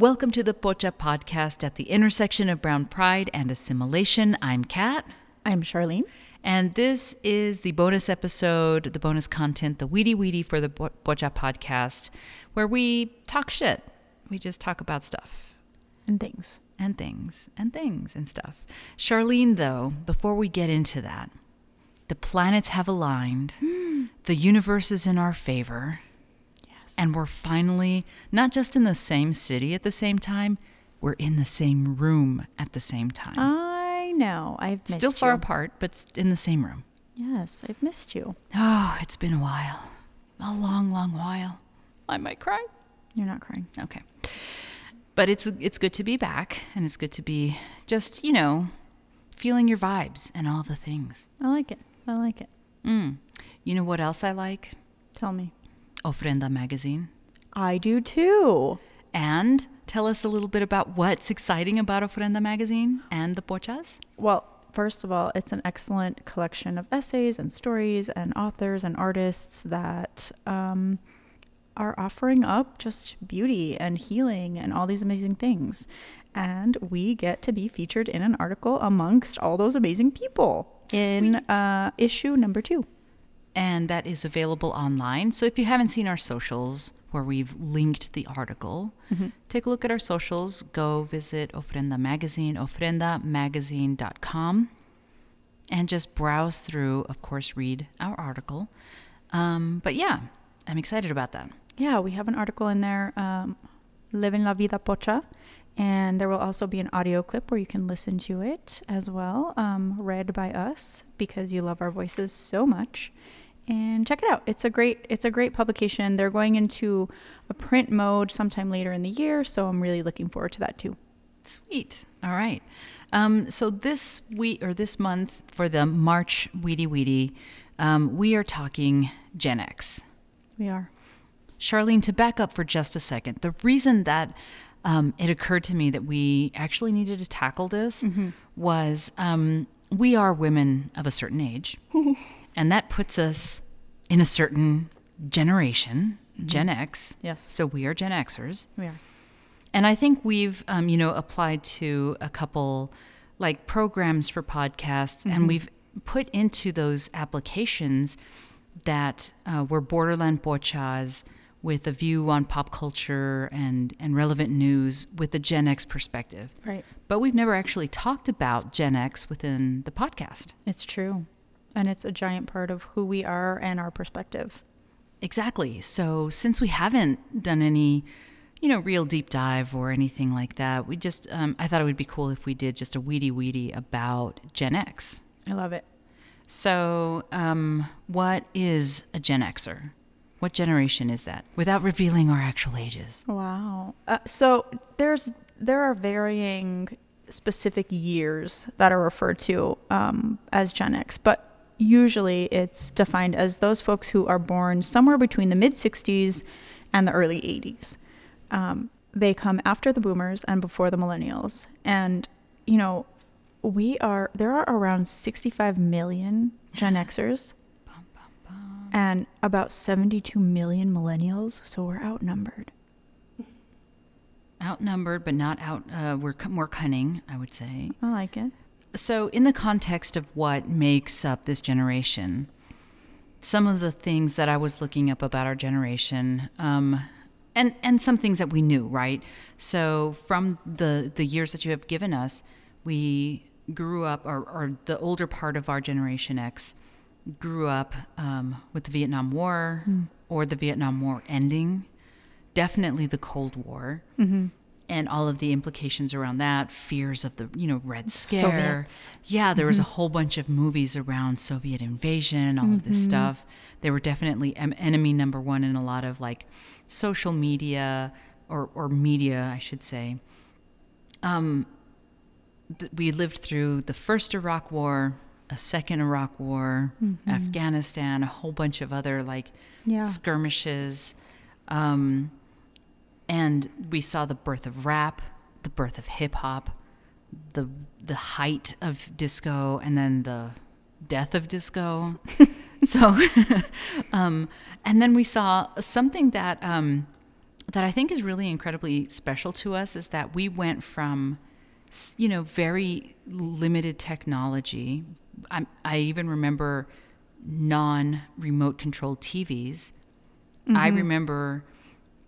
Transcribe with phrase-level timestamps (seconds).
[0.00, 4.34] Welcome to the Pocha podcast at the intersection of brown pride and assimilation.
[4.40, 5.06] I'm Kat.
[5.44, 6.04] I'm Charlene.
[6.42, 11.30] And this is the bonus episode, the bonus content, the weedy weedy for the Pocha
[11.34, 12.08] podcast,
[12.54, 13.82] where we talk shit.
[14.30, 15.58] We just talk about stuff
[16.08, 16.60] And things.
[16.78, 18.64] and things and things and stuff.
[18.96, 21.30] Charlene, though, before we get into that,
[22.08, 23.52] the planets have aligned,
[24.24, 26.00] the universe is in our favor,
[26.90, 26.94] Yes.
[26.98, 30.58] and we're finally not just in the same city at the same time,
[31.00, 33.38] we're in the same room at the same time.
[33.38, 34.56] I know.
[34.58, 35.36] I've missed Still far you.
[35.36, 36.84] apart, but in the same room.
[37.16, 38.34] Yes, I've missed you.
[38.54, 39.90] Oh, it's been a while.
[40.40, 41.60] A long, long while.
[42.08, 42.64] I might cry.
[43.14, 43.66] You're not crying.
[43.78, 44.02] Okay.
[45.14, 48.68] But it's it's good to be back and it's good to be just, you know,
[49.36, 51.28] feeling your vibes and all the things.
[51.42, 51.78] I like it.
[52.06, 52.48] I like it.
[52.84, 53.16] Mm.
[53.64, 54.72] You know what else I like?
[55.12, 55.52] Tell me.
[56.04, 57.08] Ofrenda magazine.
[57.52, 58.78] I do too.
[59.12, 63.98] And tell us a little bit about what's exciting about Ofrenda magazine and the pochas.
[64.16, 68.96] Well, first of all, it's an excellent collection of essays and stories and authors and
[68.96, 71.00] artists that um,
[71.76, 75.86] are offering up just beauty and healing and all these amazing things.
[76.34, 81.36] And we get to be featured in an article amongst all those amazing people in
[81.48, 82.84] uh, issue number two.
[83.60, 85.32] And that is available online.
[85.32, 88.94] So if you haven't seen our socials where we've linked the article,
[89.50, 90.62] take a look at our socials.
[90.62, 94.70] Go visit Ofrenda Magazine, ofrendamagazine.com,
[95.70, 98.70] and just browse through, of course, read our article.
[99.30, 100.20] Um, but yeah,
[100.66, 101.50] I'm excited about that.
[101.76, 103.58] Yeah, we have an article in there, um,
[104.10, 105.22] Living La Vida Pocha.
[105.76, 109.10] And there will also be an audio clip where you can listen to it as
[109.10, 113.12] well, um, read by us because you love our voices so much.
[113.70, 114.42] And check it out.
[114.46, 116.16] It's a great it's a great publication.
[116.16, 117.08] They're going into
[117.48, 120.76] a print mode sometime later in the year, so I'm really looking forward to that
[120.76, 120.96] too.
[121.44, 122.04] Sweet.
[122.22, 122.62] All right.
[123.12, 127.32] Um, so this week or this month for the March Weedy Weedy,
[127.78, 130.00] um, we are talking Gen X.
[130.58, 130.90] We are.
[131.60, 134.34] Charlene, to back up for just a second, the reason that
[134.84, 138.04] um, it occurred to me that we actually needed to tackle this
[138.56, 141.76] was um, we are women of a certain age,
[142.60, 143.62] and that puts us
[144.10, 144.90] in a certain
[145.30, 147.16] generation, Gen X.
[147.22, 147.40] Yes.
[147.40, 148.66] So we are Gen Xers.
[148.76, 149.00] We are.
[149.72, 152.92] And I think we've, um, you know, applied to a couple
[153.38, 155.70] like programs for podcasts, and we've
[156.04, 158.18] put into those applications
[158.84, 161.24] that uh, were borderland pochas
[161.62, 166.50] with a view on pop culture and, and relevant news with a Gen X perspective.
[166.66, 166.84] Right.
[167.08, 170.48] But we've never actually talked about Gen X within the podcast.
[170.66, 171.24] It's true.
[171.74, 174.62] And it's a giant part of who we are and our perspective.
[175.22, 175.80] Exactly.
[175.80, 178.04] So since we haven't done any,
[178.60, 181.84] you know, real deep dive or anything like that, we just um, I thought it
[181.84, 185.20] would be cool if we did just a weedy weedy about Gen X.
[185.46, 185.84] I love it.
[186.46, 189.92] So, um, what is a Gen Xer?
[190.40, 191.44] What generation is that?
[191.54, 193.24] Without revealing our actual ages.
[193.28, 193.94] Wow.
[194.08, 194.66] Uh, so
[194.96, 195.30] there's
[195.60, 196.96] there are varying
[197.28, 201.49] specific years that are referred to um, as Gen X, but
[201.80, 206.42] usually it's defined as those folks who are born somewhere between the mid 60s
[206.92, 207.96] and the early 80s.
[208.50, 212.28] Um, they come after the boomers and before the millennials, and
[212.66, 213.06] you know
[213.62, 217.54] we are there are around 65 million Gen Xers
[218.92, 222.72] and about 72 million millennials, so we're outnumbered.
[224.62, 225.84] Outnumbered, but not out.
[225.92, 227.90] Uh, we're cu- more cunning, I would say.
[228.02, 228.52] I like it.
[228.94, 232.48] So, in the context of what makes up this generation,
[233.40, 237.00] some of the things that I was looking up about our generation, um,
[237.54, 239.22] and and some things that we knew, right?
[239.58, 242.42] So, from the the years that you have given us,
[242.82, 246.74] we grew up, or, or the older part of our generation X
[247.38, 249.84] grew up um, with the Vietnam War
[250.28, 251.84] or the Vietnam War ending,
[252.54, 254.02] definitely the Cold War.
[254.90, 259.08] And all of the implications around that, fears of the you know Red Scare, Soviets.
[259.24, 263.46] yeah, there was a whole bunch of movies around Soviet invasion, all of this stuff.
[263.82, 266.44] They were definitely enemy number one in a lot of like
[266.88, 268.12] social media
[268.48, 270.16] or, or media, I should say.
[271.22, 271.66] Um,
[272.78, 275.14] th- we lived through the first Iraq War,
[275.50, 276.92] a second Iraq War,
[277.28, 279.52] Afghanistan, a whole bunch of other like
[279.84, 280.02] Yeah.
[280.02, 281.14] skirmishes.
[281.68, 282.30] Um,
[283.30, 285.22] and we saw the birth of rap,
[285.62, 286.70] the birth of hip hop,
[287.52, 287.70] the
[288.02, 290.50] the height of disco, and then the
[291.06, 292.18] death of disco.
[292.84, 293.16] so,
[294.12, 294.48] um,
[294.84, 297.06] and then we saw something that um,
[297.70, 301.38] that I think is really incredibly special to us is that we went from,
[302.16, 305.04] you know, very limited technology.
[305.52, 306.88] I, I even remember
[307.46, 309.92] non remote controlled TVs.
[310.72, 311.64] I remember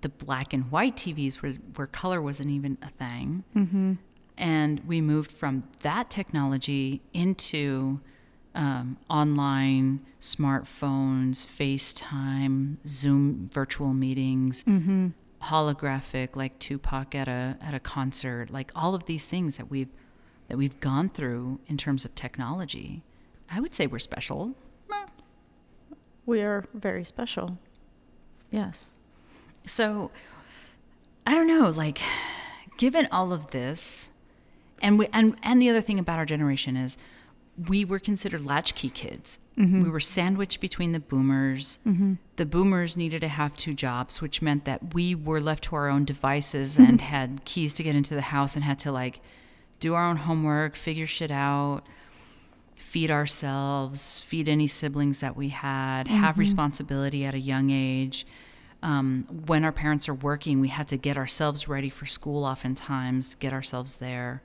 [0.02, 3.44] the black and white TVs where, where color wasn't even a thing.
[3.56, 3.94] Mm-hmm.
[4.37, 8.00] And we moved from that technology into
[8.54, 15.08] um, online smartphones, FaceTime, Zoom virtual meetings, Mm-hmm.
[15.44, 19.88] holographic like Tupac at a at a concert, like all of these things that we've
[20.48, 23.02] that we've gone through in terms of technology.
[23.50, 24.55] I would say we're special.
[26.26, 27.58] We are very special.
[28.50, 28.94] Yes.
[29.64, 30.11] So
[31.26, 32.00] I don't know, like
[32.76, 34.11] given all of this
[34.81, 36.99] and we and and the other thing about our generation is
[37.69, 39.38] we were considered latchkey kids.
[39.59, 39.82] Mm-hmm.
[39.82, 41.79] We were sandwiched between the boomers.
[41.87, 42.14] Mm-hmm.
[42.37, 45.88] The boomers needed to have two jobs, which meant that we were left to our
[45.88, 46.91] own devices mm-hmm.
[46.91, 49.20] and had keys to get into the house and had to like
[49.81, 51.82] do our own homework, figure shit out,
[52.75, 58.26] feed ourselves, feed any siblings that we had, have responsibility at a young age.
[58.82, 63.37] Um, when our parents are working, we had to get ourselves ready for school, oftentimes,
[63.37, 64.43] get ourselves there.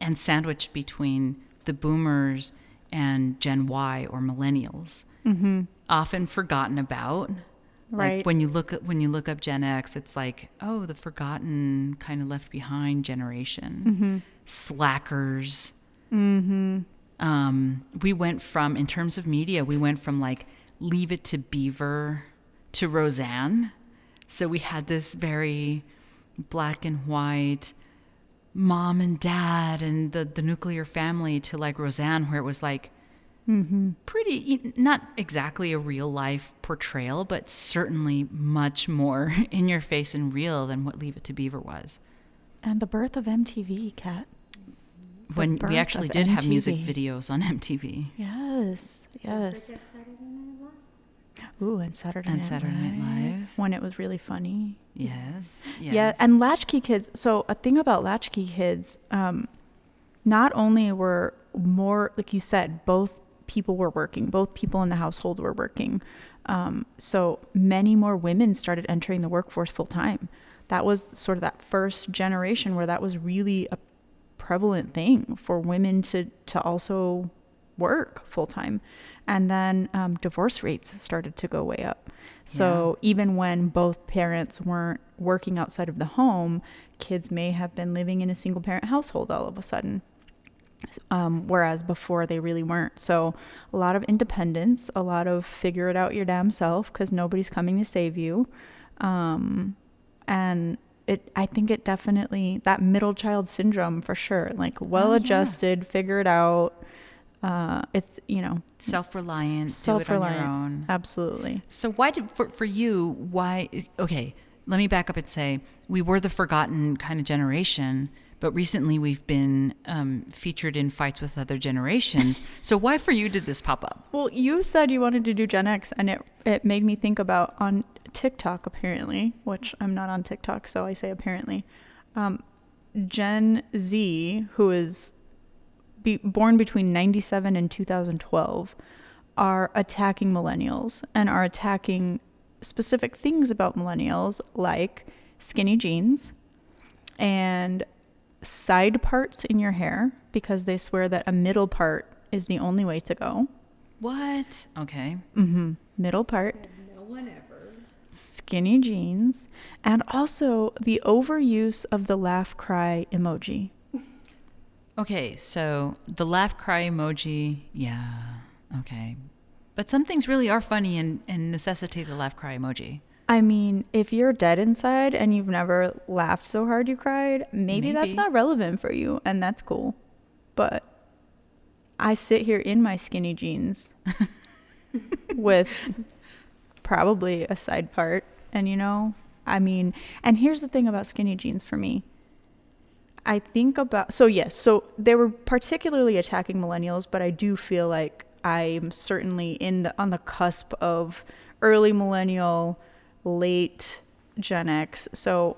[0.00, 2.52] And sandwiched between the boomers
[2.92, 5.62] and Gen Y or millennials, Mm-hmm.
[5.90, 7.30] often forgotten about.
[7.90, 8.18] Right.
[8.18, 10.94] Like when you look at when you look up Gen X, it's like, oh, the
[10.94, 13.82] forgotten, kind of left behind generation.
[13.86, 14.18] Mm-hmm.
[14.44, 15.72] Slackers.
[16.12, 16.80] Mm-hmm.
[17.18, 20.46] Um, we went from, in terms of media, we went from like
[20.80, 22.24] Leave It to Beaver
[22.78, 23.72] to Roseanne.
[24.28, 25.84] So we had this very
[26.50, 27.72] black and white
[28.54, 32.90] mom and dad and the, the nuclear family to like Roseanne, where it was like
[33.48, 33.90] Mm-hmm.
[34.06, 40.34] pretty, not exactly a real life portrayal, but certainly much more in your face and
[40.34, 42.00] real than what Leave It to Beaver was.
[42.64, 44.26] And the birth of MTV, Kat.
[45.28, 48.06] The When we actually of did have music videos on MTV.
[48.16, 49.06] Yes.
[49.22, 49.70] Yes.
[51.62, 53.52] Ooh, and Saturday And Night Saturday Night Live.
[53.56, 54.78] when it was really funny.
[54.94, 55.62] Yes.
[55.80, 55.94] yes.
[55.94, 57.10] Yeah, and latchkey kids.
[57.14, 59.48] So a thing about latchkey kids, um,
[60.24, 63.12] not only were more like you said, both
[63.46, 66.02] people were working, both people in the household were working.
[66.46, 70.28] Um, so many more women started entering the workforce full time.
[70.68, 73.78] That was sort of that first generation where that was really a
[74.36, 77.30] prevalent thing for women to to also
[77.78, 78.80] work full time.
[79.26, 82.10] And then um, divorce rates started to go way up.
[82.44, 86.62] So even when both parents weren't working outside of the home,
[86.98, 90.02] kids may have been living in a single parent household all of a sudden.
[91.10, 93.00] Um, whereas before they really weren't.
[93.00, 93.34] So
[93.72, 97.50] a lot of independence, a lot of figure it out your damn self because nobody's
[97.50, 98.46] coming to save you.
[98.98, 99.74] Um,
[100.28, 100.78] and
[101.08, 106.20] it, I think it definitely, that middle child syndrome for sure, like well adjusted, figure
[106.20, 106.84] it out.
[107.42, 110.84] Uh, it's, you know, self-reliant, do it on self-reliant.
[110.88, 111.62] absolutely.
[111.68, 113.68] So why did for for you why
[113.98, 114.34] okay,
[114.66, 118.10] let me back up and say we were the forgotten kind of generation,
[118.40, 122.40] but recently we've been um, featured in fights with other generations.
[122.62, 124.08] so why for you did this pop up?
[124.12, 127.18] Well, you said you wanted to do Gen X, and it it made me think
[127.18, 131.64] about on TikTok apparently, which I'm not on TikTok, so I say apparently.
[132.16, 132.42] Um,
[133.06, 135.12] Gen Z, who is
[136.06, 138.76] be, born between 97 and 2012,
[139.36, 142.20] are attacking millennials and are attacking
[142.62, 145.06] specific things about millennials, like
[145.38, 146.32] skinny jeans
[147.18, 147.84] and
[148.40, 152.84] side parts in your hair, because they swear that a middle part is the only
[152.84, 153.48] way to go.
[153.98, 154.66] What?
[154.78, 155.18] Okay.
[155.36, 155.72] Mm-hmm.
[155.98, 156.68] Middle part.
[156.94, 157.72] No one ever.
[158.10, 159.48] Skinny jeans,
[159.82, 163.70] and also the overuse of the laugh cry emoji.
[164.98, 168.22] Okay, so the laugh cry emoji, yeah.
[168.78, 169.16] Okay.
[169.74, 173.00] But some things really are funny and, and necessitate the laugh cry emoji.
[173.28, 177.92] I mean, if you're dead inside and you've never laughed so hard you cried, maybe,
[177.92, 179.96] that's not relevant for you, and that's cool.
[180.54, 180.84] But
[181.98, 183.92] I sit here in my skinny jeans
[185.34, 185.92] with
[186.82, 191.34] probably a side part, and you know, I mean, and here's the thing about skinny
[191.34, 192.04] jeans for me.
[193.26, 197.88] I think about so yes, so they were particularly attacking millennials, but I do feel
[197.88, 201.24] like I'm certainly in the on the cusp of
[201.60, 202.78] early millennial,
[203.24, 204.00] late
[204.38, 205.08] Gen X.
[205.12, 205.56] So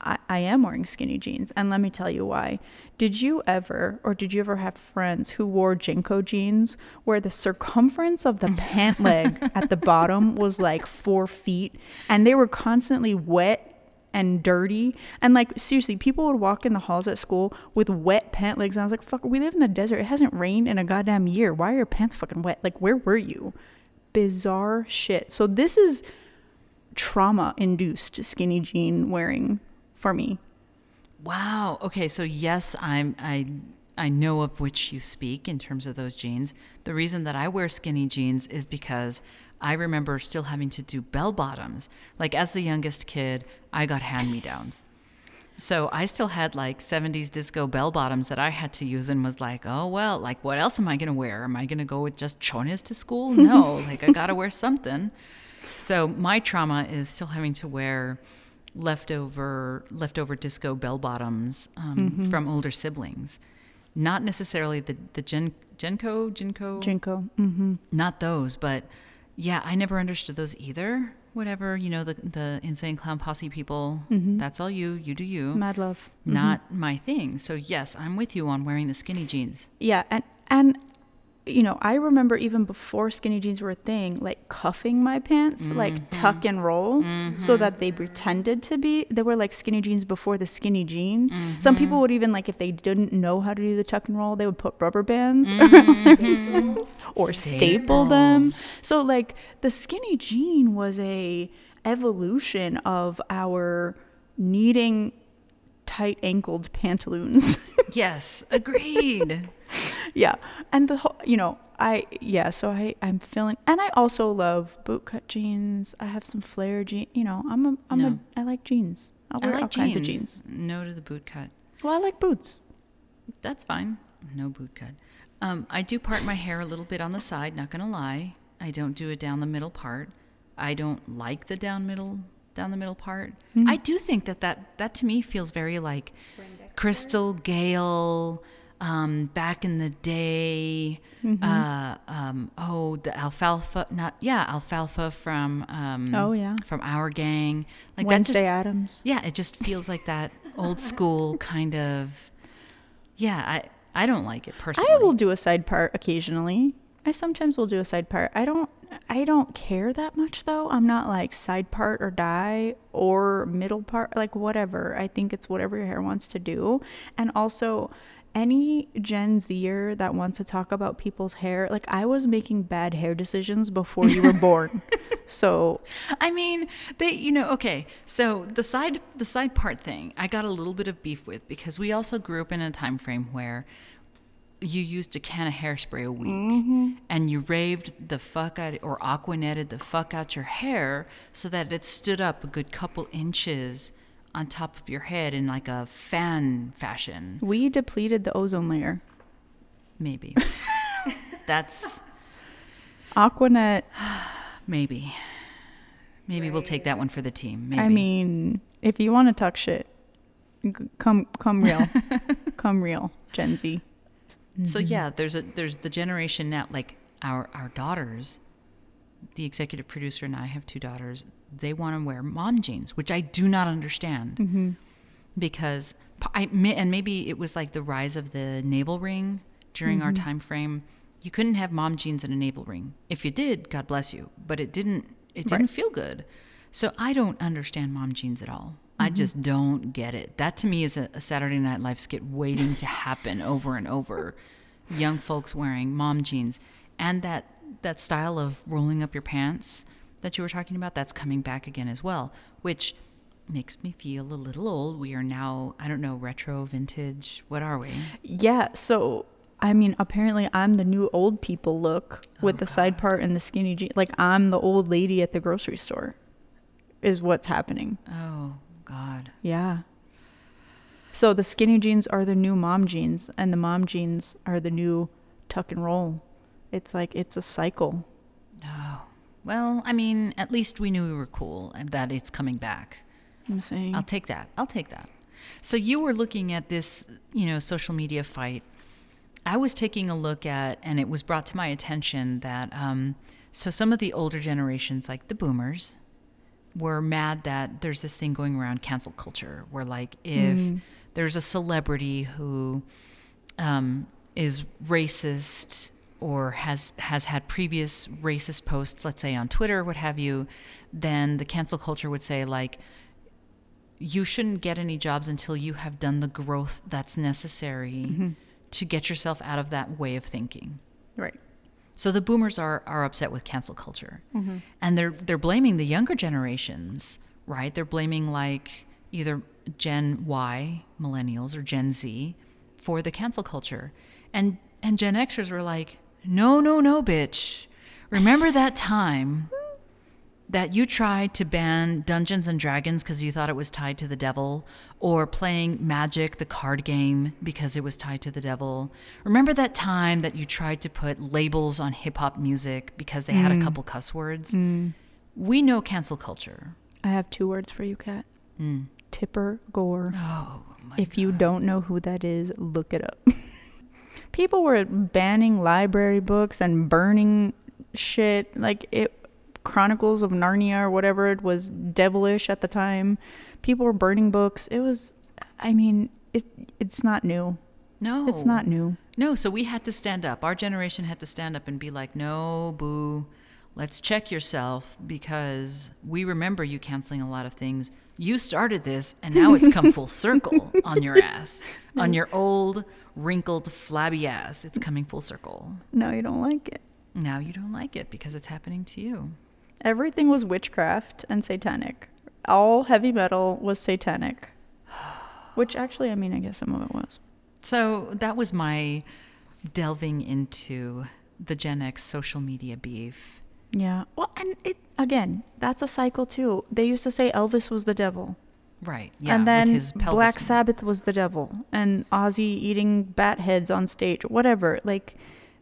[0.00, 2.58] I, I am wearing skinny jeans, and let me tell you why.
[2.96, 7.30] Did you ever, or did you ever have friends who wore JNCO jeans where the
[7.30, 11.76] circumference of the pant leg at the bottom was like four feet,
[12.08, 13.69] and they were constantly wet
[14.12, 14.96] and dirty.
[15.20, 18.76] And like seriously, people would walk in the halls at school with wet pant legs.
[18.76, 19.98] And I was like, fuck, we live in the desert.
[19.98, 21.52] It hasn't rained in a goddamn year.
[21.52, 22.58] Why are your pants fucking wet?
[22.62, 23.52] Like, where were you?
[24.12, 25.32] Bizarre shit.
[25.32, 26.02] So this is
[26.94, 29.60] trauma induced skinny jean wearing
[29.94, 30.38] for me.
[31.22, 31.78] Wow.
[31.82, 33.46] Okay, so yes, I'm I
[33.96, 36.54] I know of which you speak in terms of those jeans.
[36.84, 39.20] The reason that I wear skinny jeans is because
[39.60, 41.88] I remember still having to do bell bottoms.
[42.18, 44.82] Like as the youngest kid, I got hand me downs.
[45.56, 49.22] So I still had like 70s disco bell bottoms that I had to use and
[49.22, 51.44] was like, oh, well, like what else am I going to wear?
[51.44, 53.30] Am I going to go with just chones to school?
[53.34, 55.10] No, like I got to wear something.
[55.76, 58.18] So my trauma is still having to wear
[58.74, 62.30] leftover leftover disco bell bottoms um, Mm-hmm.
[62.30, 63.38] from older siblings.
[63.94, 67.28] Not necessarily the the Gen, Genco, Genco, JNCO.
[67.38, 67.74] Mm-hmm.
[67.92, 68.84] not those, but
[69.36, 71.12] yeah, I never understood those either.
[71.32, 74.38] Whatever, you know, the the insane clown posse people, Mm-hmm.
[74.38, 75.54] that's all you, you do you.
[75.54, 76.10] Mad love.
[76.24, 77.38] Not my thing.
[77.38, 79.68] So yes, I'm with you on wearing the skinny jeans.
[79.78, 80.76] Yeah, and and
[81.46, 85.66] you know, I remember even before skinny jeans were a thing, like cuffing my pants,
[85.66, 86.04] like mm-hmm.
[86.10, 87.02] tuck and roll,
[87.38, 87.96] so that they mm-hmm.
[87.96, 89.06] pretended to be.
[89.10, 91.30] They were like skinny jeans before the skinny jean.
[91.58, 92.00] Some people mm-hmm.
[92.02, 94.46] would even like if they didn't know how to do the tuck and roll, they
[94.46, 95.50] would put rubber bands
[97.14, 98.50] or staple them.
[98.82, 101.50] So like the skinny jean was a
[101.84, 103.96] evolution of our
[104.36, 105.12] needing
[105.86, 107.58] tight ankled pantaloons.
[107.92, 109.48] Yes, agreed.
[110.14, 110.34] yeah
[110.72, 114.76] and the whole you know i yeah so i i'm feeling and i also love
[114.84, 118.18] bootcut jeans i have some flare jeans you know i'm a i'm No.
[118.36, 119.76] a i like jeans i'll I like all jeans.
[119.76, 121.50] kinds of jeans No to the boot cut.
[121.82, 122.64] well i like boots
[123.42, 123.96] That's fine.
[124.34, 124.94] No boot cut.
[125.40, 128.34] Um, I do part my hair a little bit on the side, not gonna lie.
[128.60, 130.10] I don't do it down the middle part.
[130.58, 132.18] I don't like the down middle
[132.54, 133.32] down the middle part.
[133.66, 136.12] I do think that that, that to me feels very like
[136.76, 138.42] Crystal Gayle,
[138.80, 141.00] um, back in the day.
[141.42, 146.56] Uh, um, oh, the alfalfa, not yeah, alfalfa from um, Oh, yeah.
[146.64, 147.66] from our gang.
[147.96, 152.30] Like wednesday that just adams yeah, it just feels like that old school kind of.
[153.16, 154.90] Yeah, I I don't like it personally.
[154.92, 158.44] i will do a side part occasionally i sometimes will do a side part i
[158.44, 158.70] don't
[159.08, 163.82] i don't care that much though i'm not like side part or die or middle
[163.82, 166.80] part like whatever i think it's whatever your hair wants to do
[167.18, 167.90] and also
[168.34, 172.94] any Gen Zer that wants to talk about people's hair, like I was making bad
[172.94, 174.82] hair decisions before you were born.
[175.26, 175.80] so
[176.20, 176.68] I mean,
[176.98, 177.86] they, you know, okay.
[178.04, 181.46] So the side, the side part thing, I got a little bit of beef with
[181.48, 183.66] because we also grew up in a time frame where
[184.60, 186.92] you used a can of hairspray a week mm-hmm.
[187.08, 191.72] and you raved the fuck out or aquanetted the fuck out your hair so that
[191.72, 193.92] it stood up a good couple inches
[194.34, 197.38] on top of your head in like a fan fashion.
[197.42, 199.00] we depleted the ozone layer.
[199.98, 200.36] Maybe.
[201.46, 202.00] That's
[203.16, 203.90] Aqua Net,
[204.66, 205.14] maybe.
[206.26, 207.70] Maybe we'll take that one for the team.
[207.70, 207.82] Maybe.
[207.82, 209.86] I mean, if you want to talk shit,
[210.98, 211.88] come come real.
[212.56, 213.80] come real, Gen Z.
[214.62, 214.86] So mm-hmm.
[214.92, 218.38] yeah, there's a there's the generation now like our our daughters,
[219.34, 221.24] the executive producer and I have two daughters.
[221.52, 224.36] They want to wear mom jeans, which I do not understand.
[224.36, 224.70] Mm-hmm.
[225.38, 229.40] Because p- I and maybe it was like the rise of the navel ring
[229.74, 230.24] during our mm-hmm.
[230.24, 230.82] time frame.
[231.22, 232.94] You couldn't have mom jeans and a navel ring.
[233.08, 235.70] If you did, God bless you, but it didn't it didn't Right.
[235.70, 236.24] feel good.
[236.72, 238.76] So I don't understand mom jeans at all.
[238.98, 239.14] I mm-hmm.
[239.14, 240.36] just don't get it.
[240.36, 243.88] That to me is a, a Saturday Night Live skit waiting to happen over and
[243.88, 244.34] over.
[244.90, 246.58] Young folks wearing mom jeans
[246.98, 247.46] and that
[247.82, 249.86] that style of rolling up your pants
[250.20, 252.94] that you were talking about that's coming back again as well, which
[253.48, 255.00] makes me feel a little old.
[255.00, 257.44] We are now, I don't know, retro, vintage.
[257.48, 257.92] What are we?
[258.22, 259.26] Yeah, so
[259.60, 263.36] I mean, apparently I'm the new old people look oh, with the side part and
[263.36, 263.92] the skinny jeans.
[263.96, 266.14] Like I'm the old lady at the grocery store,
[267.02, 267.98] is what's happening.
[268.10, 269.32] Oh God.
[269.42, 269.80] Yeah.
[271.12, 274.70] So the skinny jeans are the new mom jeans, and the mom jeans are the
[274.70, 275.08] new
[275.48, 276.22] tuck and roll.
[276.72, 278.06] It's like it's a cycle.
[278.64, 279.02] Oh.
[279.44, 282.98] Well, I mean, at least we knew we were cool and that it's coming back.
[283.48, 283.94] I'm saying.
[283.94, 284.48] I'll take that.
[284.56, 285.08] I'll take that.
[285.62, 288.62] So you were looking at this, you know, social media fight.
[289.46, 293.14] I was taking a look at, and it was brought to my attention that um,
[293.50, 295.96] so some of the older generations, like the boomers,
[296.76, 300.80] were mad that there's this thing going around cancel culture, where like if
[301.14, 302.82] there's a celebrity who
[303.58, 304.06] um,
[304.36, 310.18] is racist or has has had previous racist posts, let's say on Twitter, what have
[310.18, 310.46] you,
[310.92, 312.78] then the cancel culture would say like,
[313.98, 318.28] you shouldn't get any jobs until you have done the growth that's necessary mm-hmm.
[318.70, 320.78] to get yourself out of that way of thinking.
[321.16, 321.38] Right.
[321.96, 324.22] So the boomers are, are upset with cancel culture.
[324.34, 324.58] Mm-hmm.
[324.80, 327.74] And they're they're blaming the younger generations, right?
[327.74, 329.42] They're blaming like either
[329.76, 332.34] Gen Y, millennials, or Gen Z
[332.78, 333.92] for the cancel culture.
[334.32, 337.66] And and Gen Xers were like, no, no, no, bitch.
[338.10, 339.50] Remember that time
[340.50, 344.08] that you tried to ban Dungeons and Dragons because you thought it was tied to
[344.08, 344.66] the devil,
[344.98, 348.92] or playing Magic, the card game, because it was tied to the devil.
[349.22, 353.34] Remember that time that you tried to put labels on hip hop music because they
[353.34, 353.62] had a mm.
[353.62, 354.52] couple cuss words?
[354.52, 354.94] Mm.
[355.36, 356.74] We know cancel culture.
[357.04, 358.26] I have two words for you, Kat.
[358.60, 358.86] Mm.
[359.12, 360.12] Tipper Gore.
[360.16, 363.18] Oh, my if you don't know who that is, look it up.
[364.40, 367.52] People were banning library books and burning
[367.92, 368.56] shit.
[368.58, 369.28] Like it
[369.64, 373.18] Chronicles of Narnia or whatever it was devilish at the time.
[373.60, 374.66] People were burning books.
[374.68, 375.12] It was
[375.58, 376.46] I mean, it
[376.78, 377.58] it's not new.
[378.00, 378.96] no, It's not new.
[379.18, 380.42] No, so we had to stand up.
[380.42, 383.26] Our generation had to stand up and be like, no, boo,
[383.74, 387.90] let's check yourself because we remember you canceling a lot of things.
[388.20, 391.62] You started this, and now it's come full circle on your ass,
[391.96, 392.84] on your old,
[393.16, 394.62] wrinkled, flabby ass.
[394.62, 395.76] It's coming full circle.
[395.90, 396.82] No, you don't like it.
[397.14, 399.30] Now you don't like it because it's happening to you.
[399.80, 402.10] Everything was witchcraft and satanic.
[402.44, 404.50] All heavy metal was satanic.
[405.54, 407.20] Which actually, I mean, I guess some of it was.
[407.62, 409.02] So that was my
[409.72, 411.06] delving into
[411.42, 413.39] the Gen X social media beef.
[413.72, 414.04] Yeah.
[414.16, 416.64] Well, and it again, that's a cycle too.
[416.70, 418.36] They used to say Elvis was the devil.
[418.82, 419.12] Right.
[419.20, 419.34] Yeah.
[419.34, 424.80] and then Black Sabbath was the devil, and Ozzy eating bat heads on stage, whatever.
[424.84, 425.16] Like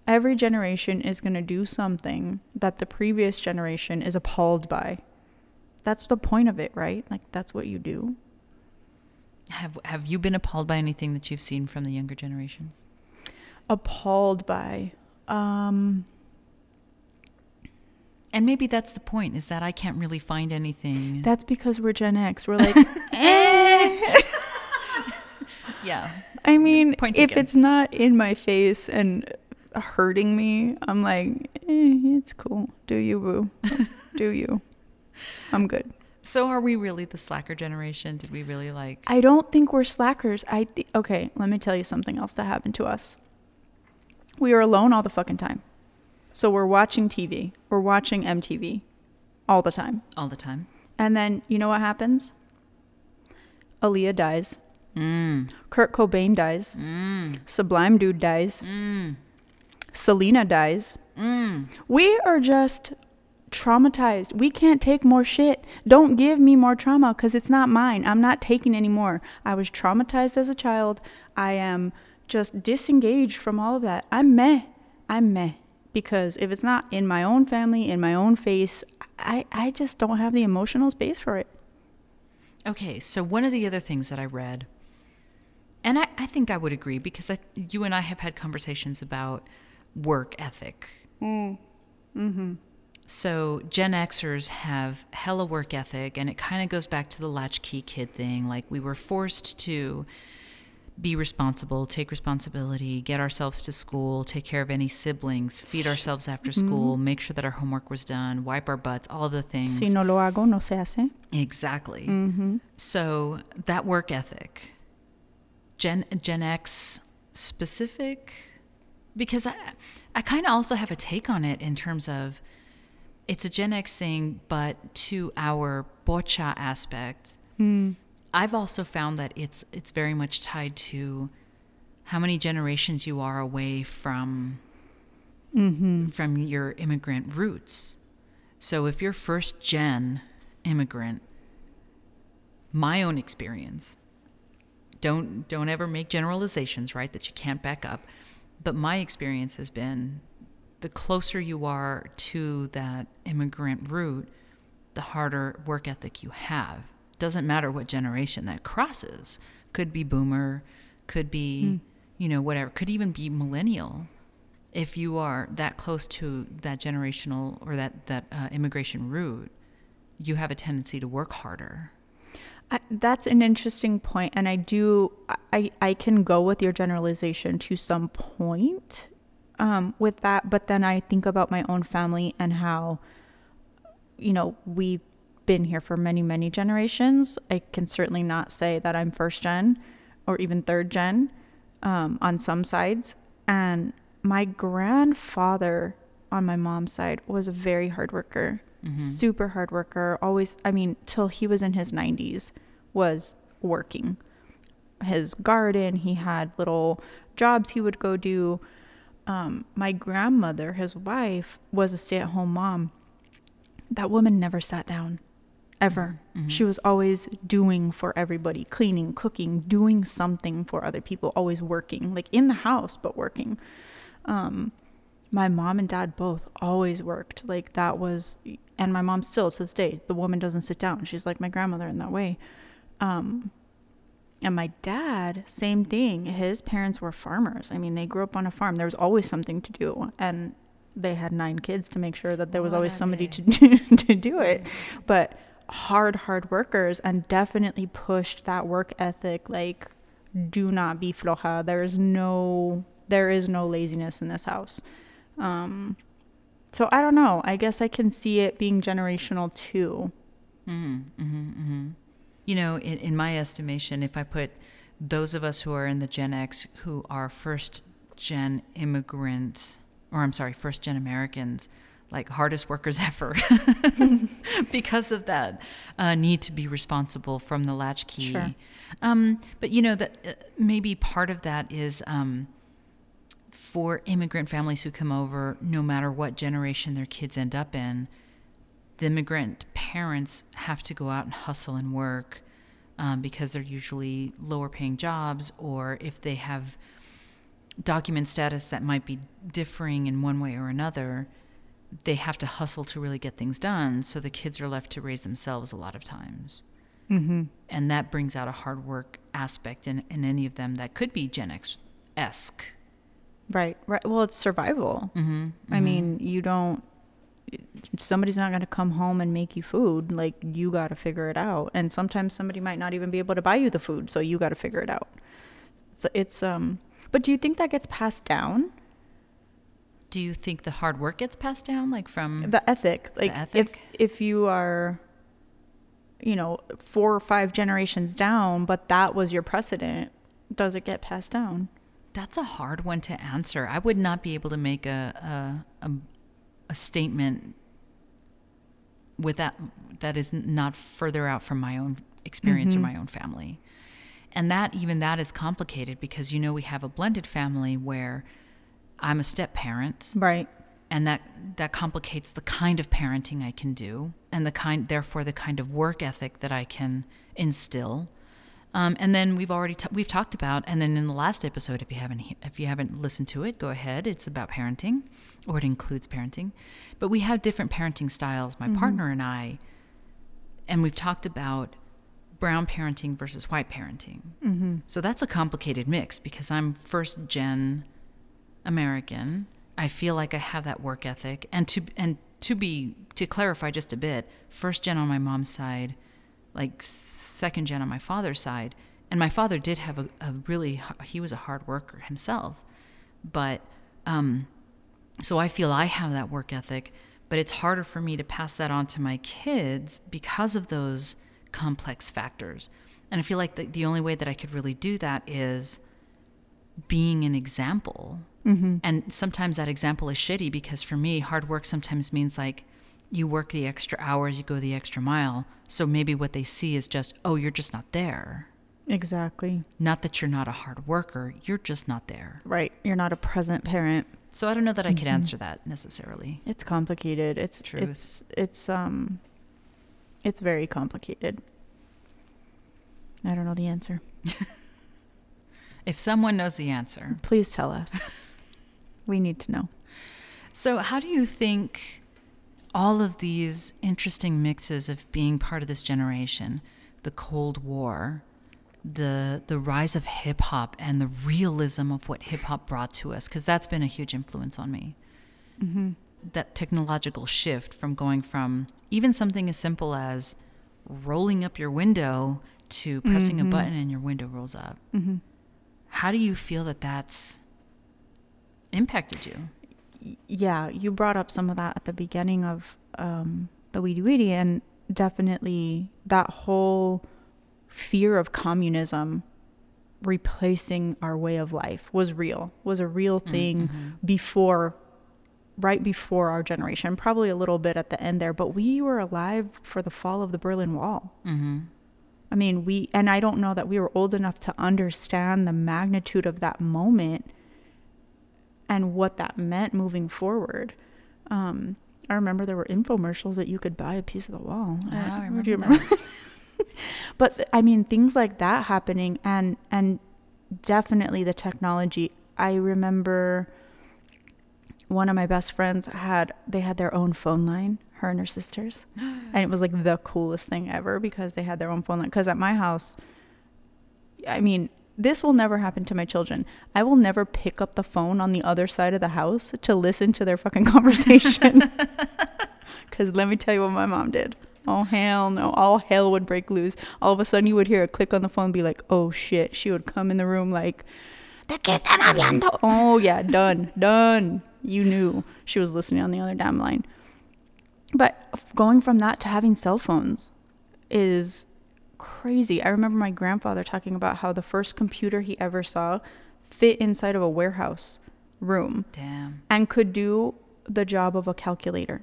[0.07, 4.99] every generation is going to do something that the previous generation is appalled by.
[5.83, 7.05] That's the point of it, right?
[7.11, 8.15] Like that's what you do.
[9.51, 12.87] Have Have you been appalled by anything that you've seen from the younger generations?
[13.69, 14.93] Appalled by.
[15.27, 16.05] Um,
[18.33, 21.23] And maybe that's the point: is that I can't really find anything.
[21.23, 22.47] that's because we're Gen X.
[22.47, 22.77] We're like,
[23.13, 24.21] eh.
[25.85, 26.11] yeah.
[26.45, 27.43] I mean, Point if taken.
[27.43, 29.25] it's not in my face and
[29.75, 32.71] hurting me, I'm like, eh, it's cool.
[32.87, 33.87] Do you, boo?
[34.17, 34.61] Do you?
[35.53, 35.93] I'm good.
[36.23, 38.19] So, are we really the slacker generation?
[38.19, 39.03] Did we really like?
[39.07, 40.45] I don't think we're slackers.
[40.49, 41.31] I th- okay.
[41.35, 43.17] Let me tell you something else that happened to us.
[44.39, 45.63] We were alone all the fucking time,
[46.39, 47.51] so we're watching TV.
[47.69, 48.83] We're watching MTV
[49.49, 50.69] all the time, all the time?
[50.97, 52.33] and then you know what happens?
[53.83, 54.57] Aaliyah dies.
[54.95, 55.51] Mm.
[55.71, 56.77] Kurt Cobain dies.
[56.79, 57.41] Mm.
[57.45, 58.63] Sublime Dude dies.
[58.63, 59.17] Mm.
[59.93, 60.97] Selena dies.
[61.19, 61.71] Mm.
[61.89, 62.93] We are just
[63.51, 64.33] traumatized.
[64.33, 65.65] We can't take more shit.
[65.89, 68.07] Don't give me more trauma because it's not mine.
[68.07, 69.21] I'm not taking any more.
[69.45, 71.01] I was traumatized as a child.
[71.37, 71.93] I am
[72.29, 74.07] just disengaged from all of that.
[74.13, 74.63] I'm meh.
[75.09, 75.55] I'm meh.
[75.93, 78.85] Because if it's not in my own family, in my own face,
[79.19, 81.47] I, I just don't have the emotional space for it.
[82.67, 84.67] Okay, so one of the other things that I read,
[85.83, 89.01] and I, I think I would agree because I, you and I have had conversations
[89.01, 89.47] about
[89.97, 90.89] work ethic.
[91.23, 91.59] Mm
[92.15, 92.55] hmm.
[93.07, 97.29] So Gen Xers have hella work ethic, and it kind of goes back to the
[97.29, 98.49] latchkey kid thing.
[98.49, 100.05] Like we were forced to
[101.01, 106.27] be responsible, take responsibility, get ourselves to school, take care of any siblings, feed ourselves
[106.27, 106.67] after mm-hmm.
[106.67, 109.79] school, make sure that our homework was done, wipe our butts, all of the things.
[109.79, 111.11] Si no lo hago, no se hace.
[111.33, 112.07] Exactly.
[112.07, 112.57] Mm-hmm.
[112.77, 114.73] So that work ethic,
[115.77, 117.01] Gen Gen X
[117.33, 118.35] specific,
[119.17, 119.55] because I
[120.15, 122.41] I kind of also have a take on it in terms of
[123.29, 127.95] it's a Gen X thing, but to our pocha aspect, mm.
[128.33, 131.31] I've also found that it's it's very much tied to
[132.05, 134.61] how many generations you are away from
[135.55, 136.09] mm-hmm.
[136.09, 137.97] from your immigrant roots.
[138.59, 140.21] So if you're first gen
[140.65, 141.23] immigrant,
[142.73, 143.97] my own experience,
[145.01, 147.13] don't don't ever make generalizations, right?
[147.13, 148.03] That you can't back up.
[148.63, 150.21] But my experience has been
[150.81, 154.29] the closer you are to that immigrant root,
[154.95, 156.83] the harder work ethic you have.
[157.19, 159.39] Doesn't matter what generation that crosses.
[159.73, 160.63] Could be boomer,
[161.07, 161.81] could be,
[162.17, 162.71] you know, whatever.
[162.71, 164.07] Could even be millennial.
[164.73, 169.51] If you are that close to that generational or that that uh, immigration route,
[170.19, 171.93] you have a tendency to work harder.
[172.71, 175.13] I, that's an interesting point, and I do
[175.53, 179.09] I I can go with your generalization to some point
[179.59, 182.99] um, with that, but then I think about my own family and how
[184.19, 185.01] you know we
[185.49, 187.39] been here for many, many generations.
[187.51, 189.79] I can certainly not say that I'm first gen
[190.27, 191.31] or even third gen
[191.83, 193.15] um, on some sides.
[193.49, 195.97] And my grandfather
[196.31, 199.01] on my mom's side was a very hard worker, Mm-hmm.
[199.01, 200.21] super hard worker.
[200.23, 202.53] Always, I mean, till he was in his 90s,
[202.93, 204.17] was working.
[205.03, 207.01] His garden, he had little
[207.35, 208.61] jobs he would go do.
[209.27, 212.93] Um, my grandmother, his wife, was a stay at home mom.
[213.91, 215.19] That woman never sat down,
[215.81, 216.21] ever.
[216.49, 222.15] She was always doing for everybody cleaning, cooking, doing something for other people, always working,
[222.15, 223.59] like in the house, but working.
[224.25, 224.73] Um,
[225.31, 227.47] my mom and dad both always worked.
[227.47, 228.39] Like that was,
[228.79, 231.05] and my mom still to this day, the woman doesn't sit down.
[231.05, 232.39] She's like my grandmother in that way.
[233.01, 233.51] Um,
[234.43, 236.27] and my dad, same thing.
[236.27, 237.71] His parents were farmers.
[237.73, 238.77] I mean, they grew up on a farm.
[238.77, 240.55] There was always something to do, and
[240.95, 244.15] they had nine kids to make sure that there was always somebody to do, to
[244.15, 244.65] do it.
[245.07, 245.37] But
[245.71, 249.49] hard, hard workers, and definitely pushed that work ethic.
[249.49, 249.89] Like,
[250.51, 251.65] do not be floja.
[251.65, 254.81] There is no, there is no laziness in this house.
[255.39, 255.97] Um,
[256.73, 257.41] so I don't know.
[257.45, 260.13] I guess I can see it being generational too.
[260.69, 261.89] Mm-hmm, mm-hmm, mm-hmm.
[262.45, 264.51] You know, in, in my estimation, if I put
[265.01, 267.85] those of us who are in the Gen X who are first
[268.17, 269.79] gen immigrants,
[270.11, 271.69] or I'm sorry, first gen Americans,
[272.11, 273.35] like hardest workers ever,
[274.73, 275.61] because of that
[275.99, 278.33] uh, need to be responsible from the latchkey.
[278.33, 278.55] Sure.
[279.03, 282.49] Um, but you know that uh, maybe part of that is um,
[283.51, 288.09] for immigrant families who come over, no matter what generation their kids end up in,
[288.97, 292.43] the immigrant parents have to go out and hustle and work
[292.99, 296.77] um, because they're usually lower paying jobs, or if they have
[297.83, 299.19] document status that might be
[299.53, 301.29] differing in one way or another,
[302.05, 304.03] they have to hustle to really get things done.
[304.03, 306.63] So the kids are left to raise themselves a lot of times.
[307.11, 307.45] Mm-hmm.
[307.69, 311.13] And that brings out a hard work aspect in, in any of them that could
[311.13, 311.79] be Gen X
[312.17, 312.65] esque.
[313.51, 313.79] Right.
[313.87, 314.07] Right.
[314.07, 315.11] Well, it's survival.
[315.17, 315.49] Mm-hmm.
[315.73, 316.83] I mean, you don't.
[317.99, 320.13] Somebody's not going to come home and make you food.
[320.13, 321.71] Like you got to figure it out.
[321.73, 324.37] And sometimes somebody might not even be able to buy you the food, so you
[324.37, 325.09] got to figure it out.
[325.97, 326.79] So it's um.
[327.11, 328.71] But do you think that gets passed down?
[330.11, 333.81] Do you think the hard work gets passed down, like from The ethic, like ethic?
[333.95, 335.01] if if you are,
[336.21, 340.11] you know, four or five generations down, but that was your precedent,
[340.55, 341.69] does it get passed down?
[342.15, 343.69] That's a hard one to answer.
[343.71, 345.91] I would not be able to make a a, a,
[346.71, 347.55] a statement
[349.19, 349.57] with that
[350.01, 352.95] that is not further out from my own experience or mm-hmm.
[352.95, 353.61] my own family.
[354.33, 358.25] And that even that is complicated because you know we have a blended family where
[359.01, 360.49] I'm a step parent Right.
[360.91, 361.21] and that
[361.57, 365.61] that complicates the kind of parenting I can do and the kind therefore the kind
[365.61, 367.05] of work ethic that I can
[367.37, 368.09] instill.
[368.75, 371.81] Um, and then we've already t- we've talked about and then in the last episode
[371.81, 375.03] if you haven't if you haven't listened to it go ahead it's about parenting
[375.47, 376.53] or it includes parenting
[376.99, 379.59] but we have different parenting styles my partner and I
[380.69, 381.77] and we've talked about
[382.41, 384.77] brown parenting versus white parenting mm-hmm.
[384.87, 387.85] so that's a complicated mix because I'm first gen
[388.65, 389.47] American.
[389.77, 393.71] I feel like I have that work ethic, and to and to be to clarify
[393.71, 395.95] just a bit, first gen on my mom's side,
[396.55, 398.75] like second gen on my father's side,
[399.11, 402.57] and my father did have a, a really he was a hard worker himself,
[403.25, 403.61] but
[404.07, 404.49] um,
[405.23, 406.93] so I feel I have that work ethic,
[407.29, 411.17] but it's harder for me to pass that on to my kids because of those
[411.53, 412.69] complex factors,
[413.11, 415.79] and I feel like the, the only way that I could really do that is
[416.87, 418.21] being an example.
[418.83, 422.65] And sometimes that example is shitty because for me, hard work sometimes means like
[423.11, 425.45] you work the extra hours, you go the extra mile.
[425.67, 428.49] So maybe what they see is just, oh, you're just not there.
[428.87, 429.65] Exactly.
[429.79, 432.41] Not that you're not a hard worker, you're just not there.
[432.47, 432.73] Right.
[432.83, 434.07] You're not a present parent.
[434.31, 436.41] So I don't know that I could answer that necessarily.
[436.47, 437.37] It's complicated.
[437.37, 437.83] It's Truth.
[437.83, 439.21] it's it's um
[440.25, 441.43] it's very complicated.
[443.25, 444.01] I don't know the answer.
[445.89, 447.17] If someone knows the answer.
[447.23, 447.99] Please tell us.
[449.07, 449.69] we need to know.
[450.53, 452.03] So, how do you think
[452.75, 456.61] all of these interesting mixes of being part of this generation,
[457.05, 458.23] the Cold War,
[458.85, 463.15] the the rise of hip hop, and the realism of what hip hop brought to
[463.15, 464.95] us, because that's been a huge influence on me.
[465.65, 465.93] Mm-hmm.
[466.35, 470.37] That technological shift from going from even something as simple as
[470.87, 473.51] rolling up your window to pressing a mm-hmm.
[473.51, 474.77] button and your window rolls up.
[474.95, 475.17] Mm-hmm.
[475.99, 477.41] How do you feel that that's
[478.73, 480.17] impacted you?
[480.29, 484.33] Yeah, you brought up some of that at the beginning of um, the Weedy Weedy,
[484.33, 487.05] and definitely that whole
[487.67, 489.25] fear of communism
[490.03, 493.89] replacing our way of life was real, was a real thing Mm-hmm.
[494.05, 494.77] before,
[495.59, 499.01] right before our generation, probably a little bit at the end there, but we were
[499.01, 501.13] alive for the fall of the Berlin Wall.
[501.27, 501.59] Mm-hmm.
[502.31, 505.53] I mean, we, and I don't know that we were old enough to understand the
[505.53, 507.31] magnitude of that moment
[508.69, 510.75] and what that meant moving forward.
[511.31, 511.77] Um,
[512.11, 514.79] I remember there were infomercials that you could buy a piece of the wall.
[514.87, 515.99] Oh, I remember do you that.
[517.19, 519.99] but I mean, things like that happening, and and
[520.63, 522.13] definitely the technology.
[522.39, 523.49] I remember
[524.89, 528.27] one of my best friends had they had their own phone line, her and her
[528.27, 531.99] sisters, and it was like the coolest thing ever because they had their own phone
[531.99, 532.09] line.
[532.09, 532.97] Because at my house,
[534.27, 536.45] I mean, this will never happen to my children.
[536.75, 539.75] I will never pick up the phone on the other side of the house to
[539.75, 541.71] listen to their fucking conversation.
[542.99, 544.35] Because let me tell you what my mom did.
[544.67, 545.51] Oh, hell no.
[545.53, 546.75] All hell would break loose.
[547.01, 549.13] All of a sudden, you would hear a click on the phone be like, oh
[549.13, 549.55] shit.
[549.55, 550.85] She would come in the room like,
[551.47, 552.59] ¿De qué están hablando?
[552.63, 554.43] Oh, yeah, done, done.
[554.63, 556.85] You knew she was listening on the other damn line.
[557.95, 560.31] But going from that to having cell phones
[560.91, 561.47] is
[561.97, 562.63] crazy.
[562.63, 566.01] I remember my grandfather talking about how the first computer he ever saw
[566.51, 567.99] fit inside of a warehouse
[568.41, 569.43] room Damn.
[569.51, 570.35] and could do
[570.69, 572.03] the job of a calculator.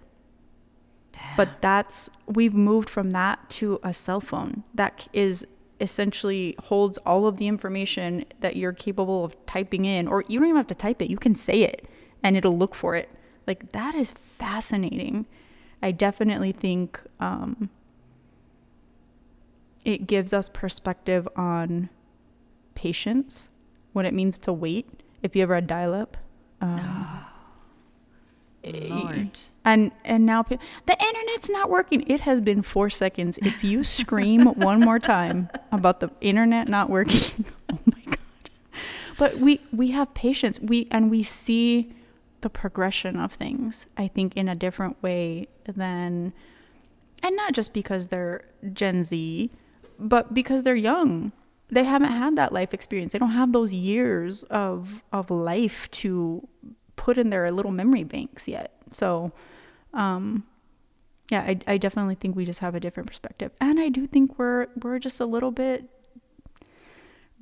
[1.14, 1.38] Damn.
[1.38, 5.48] But that's we've moved from that to a cell phone that is
[5.80, 10.48] essentially holds all of the information that you're capable of typing in or you don't
[10.48, 11.88] even have to type it, you can say it
[12.24, 13.10] and it'll look for it.
[13.46, 15.26] Like that is fascinating.
[15.82, 17.70] I definitely think um,
[19.84, 21.90] it gives us perspective on
[22.74, 23.48] patience,
[23.94, 24.90] what it means to wait.
[25.22, 26.18] If you ever had dial up,
[26.62, 27.26] um,
[28.90, 29.40] Lord.
[29.64, 32.04] and and now pe- the internet's not working.
[32.08, 33.38] It has been four seconds.
[33.40, 38.18] If you scream one more time about the internet not working, oh my god!
[39.20, 40.60] But we we have patience.
[40.60, 41.94] We and we see
[42.46, 43.88] the progression of things.
[43.98, 46.32] I think in a different way than,
[47.24, 49.50] and not just because they're Gen Z,
[49.98, 51.32] but because they're young.
[51.70, 53.14] They haven't had that life experience.
[53.14, 56.48] They don't have those years of of life to
[56.96, 58.78] put in their little memory banks yet.
[58.92, 59.32] So,
[59.92, 60.44] um,
[61.32, 64.38] yeah, I, I definitely think we just have a different perspective, and I do think
[64.38, 65.90] we're we're just a little bit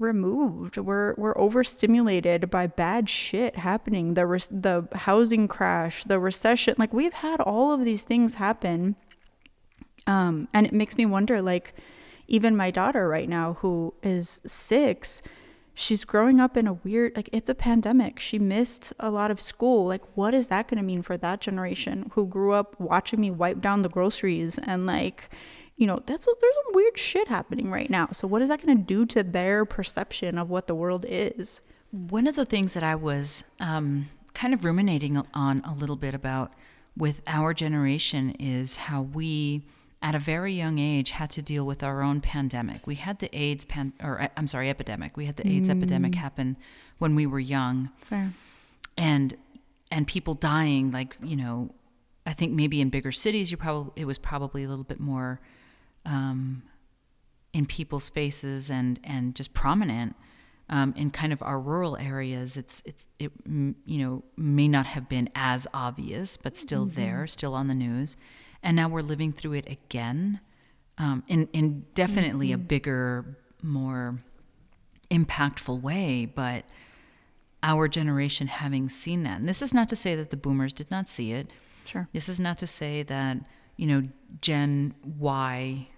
[0.04, 0.78] removed.
[0.78, 4.14] We're we're overstimulated by bad shit happening.
[4.14, 6.76] The res- the housing crash, the recession.
[6.78, 8.96] Like we've had all of these things happen,
[10.06, 11.42] um, and it makes me wonder.
[11.42, 11.74] Like
[12.28, 15.24] even my daughter right now, who is six,
[15.74, 19.42] she's growing up in a weird like it's a pandemic she missed a lot of
[19.42, 23.20] school like what is that going to mean for that generation who grew up watching
[23.20, 25.30] me wipe down the groceries and like
[25.84, 28.78] you know that's there's some weird shit happening right now so what is that going
[28.78, 31.60] to do to their perception of what the world is
[31.92, 36.16] One of the things that I was um, kind of ruminating on a little bit
[36.16, 36.52] about
[36.98, 39.62] with our generation is how we,
[40.02, 42.88] at a very young age, had to deal with our own pandemic.
[42.88, 45.16] We had the AIDS pan, or I'm sorry, epidemic.
[45.18, 46.58] We had the AIDS epidemic happen
[46.98, 48.34] when we were young, fair
[48.98, 49.36] and
[49.92, 50.90] and people dying.
[50.90, 51.76] Like you know,
[52.26, 55.40] I think maybe in bigger cities, you probably it was probably a little bit more
[56.06, 56.64] um,
[57.54, 60.16] in people's faces and and just prominent.
[60.70, 65.10] Um, in kind of our rural areas, it's it's it you know may not have
[65.10, 68.16] been as obvious, but still there, still on the news,
[68.64, 70.40] and now we're living through it again,
[70.98, 74.24] um, in in definitely a bigger, more
[75.12, 76.26] impactful way.
[76.26, 76.64] But
[77.62, 80.90] our generation having seen that, and this is not to say that the boomers did
[80.90, 81.48] not see it.
[81.86, 83.38] sure This is not to say that,
[83.76, 84.08] you know,
[84.42, 85.90] Gen Y,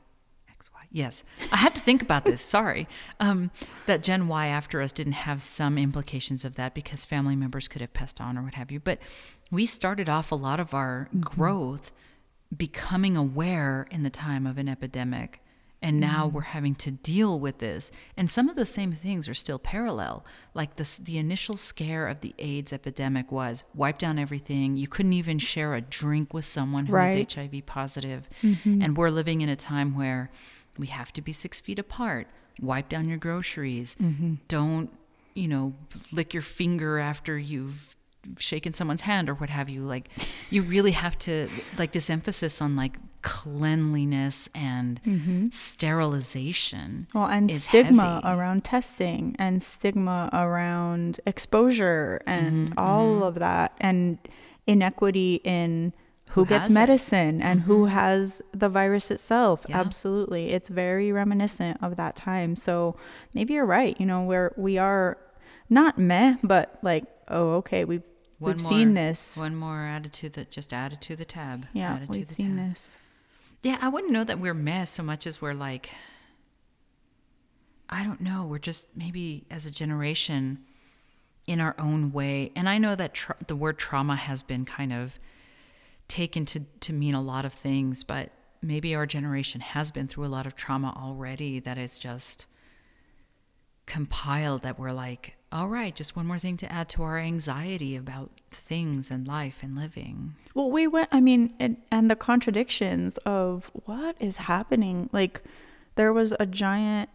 [0.95, 1.23] yes.
[1.51, 2.87] I had to think about this, sorry.
[3.19, 3.51] Um,
[3.85, 7.81] that Gen Y after us didn't have some implications of that because family members could
[7.81, 8.79] have passed on or what have you.
[8.79, 8.99] But
[9.51, 11.19] we started off a lot of our mm-hmm.
[11.19, 11.91] growth
[12.55, 15.41] becoming aware in the time of an epidemic.
[15.81, 16.35] And now mm-hmm.
[16.35, 17.91] we're having to deal with this.
[18.17, 20.25] And some of the same things are still parallel.
[20.55, 24.77] Like this, the initial scare of the AIDS epidemic was wipe down everything.
[24.77, 27.25] You couldn't even share a drink with someone who Right.
[27.27, 28.29] was HIV positive.
[28.41, 28.81] Mm-hmm.
[28.81, 30.31] And we're living in a time where
[30.77, 32.27] we have to be six feet apart.
[32.61, 33.95] Wipe down your groceries.
[34.01, 34.35] Mm-hmm.
[34.47, 34.89] Don't,
[35.33, 35.73] you know,
[36.11, 37.95] lick your finger after you've
[38.39, 39.85] shaken someone's hand or what have you.
[39.85, 40.09] Like,
[40.49, 45.47] you really have to, like, this emphasis on like cleanliness and mm-hmm.
[45.49, 47.07] sterilization.
[47.13, 48.37] Well, and stigma heavy.
[48.37, 53.23] around testing and stigma around exposure and Mm-hmm, all mm-hmm.
[53.23, 54.19] of that and
[54.67, 55.93] inequity in
[56.35, 56.79] who, gets has it.
[56.79, 57.93] medicine and who mm-hmm.
[57.95, 59.65] has the virus itself.
[59.67, 59.79] Yeah.
[59.79, 60.51] Absolutely.
[60.51, 62.55] It's very reminiscent of that time.
[62.55, 62.95] So
[63.33, 65.17] maybe you're right, you know, where we are
[65.69, 68.03] not meh, but like, oh, okay, we've
[68.39, 69.37] One we've more, seen this.
[69.37, 71.67] One more added to the just added to the tab.
[71.73, 72.69] Yeah, added we've seen tab.
[72.69, 72.95] this.
[73.63, 75.89] Yeah, I wouldn't know that we're mess so much as we're like,
[77.89, 78.45] I don't know.
[78.45, 80.59] We're just maybe as a generation
[81.47, 82.51] in our own way.
[82.55, 85.19] And I know that tra- the word trauma has been kind of
[86.07, 90.25] taken to, to mean a lot of things, but maybe our generation has been through
[90.25, 92.47] a lot of trauma already that is just
[93.85, 97.95] compiled that we're like, all right, just one more thing to add to our anxiety
[97.95, 100.35] about things and life and living.
[100.53, 105.09] Well, we went, I mean, and, and the contradictions of what is happening.
[105.13, 105.43] Like,
[105.95, 107.09] there was a giant,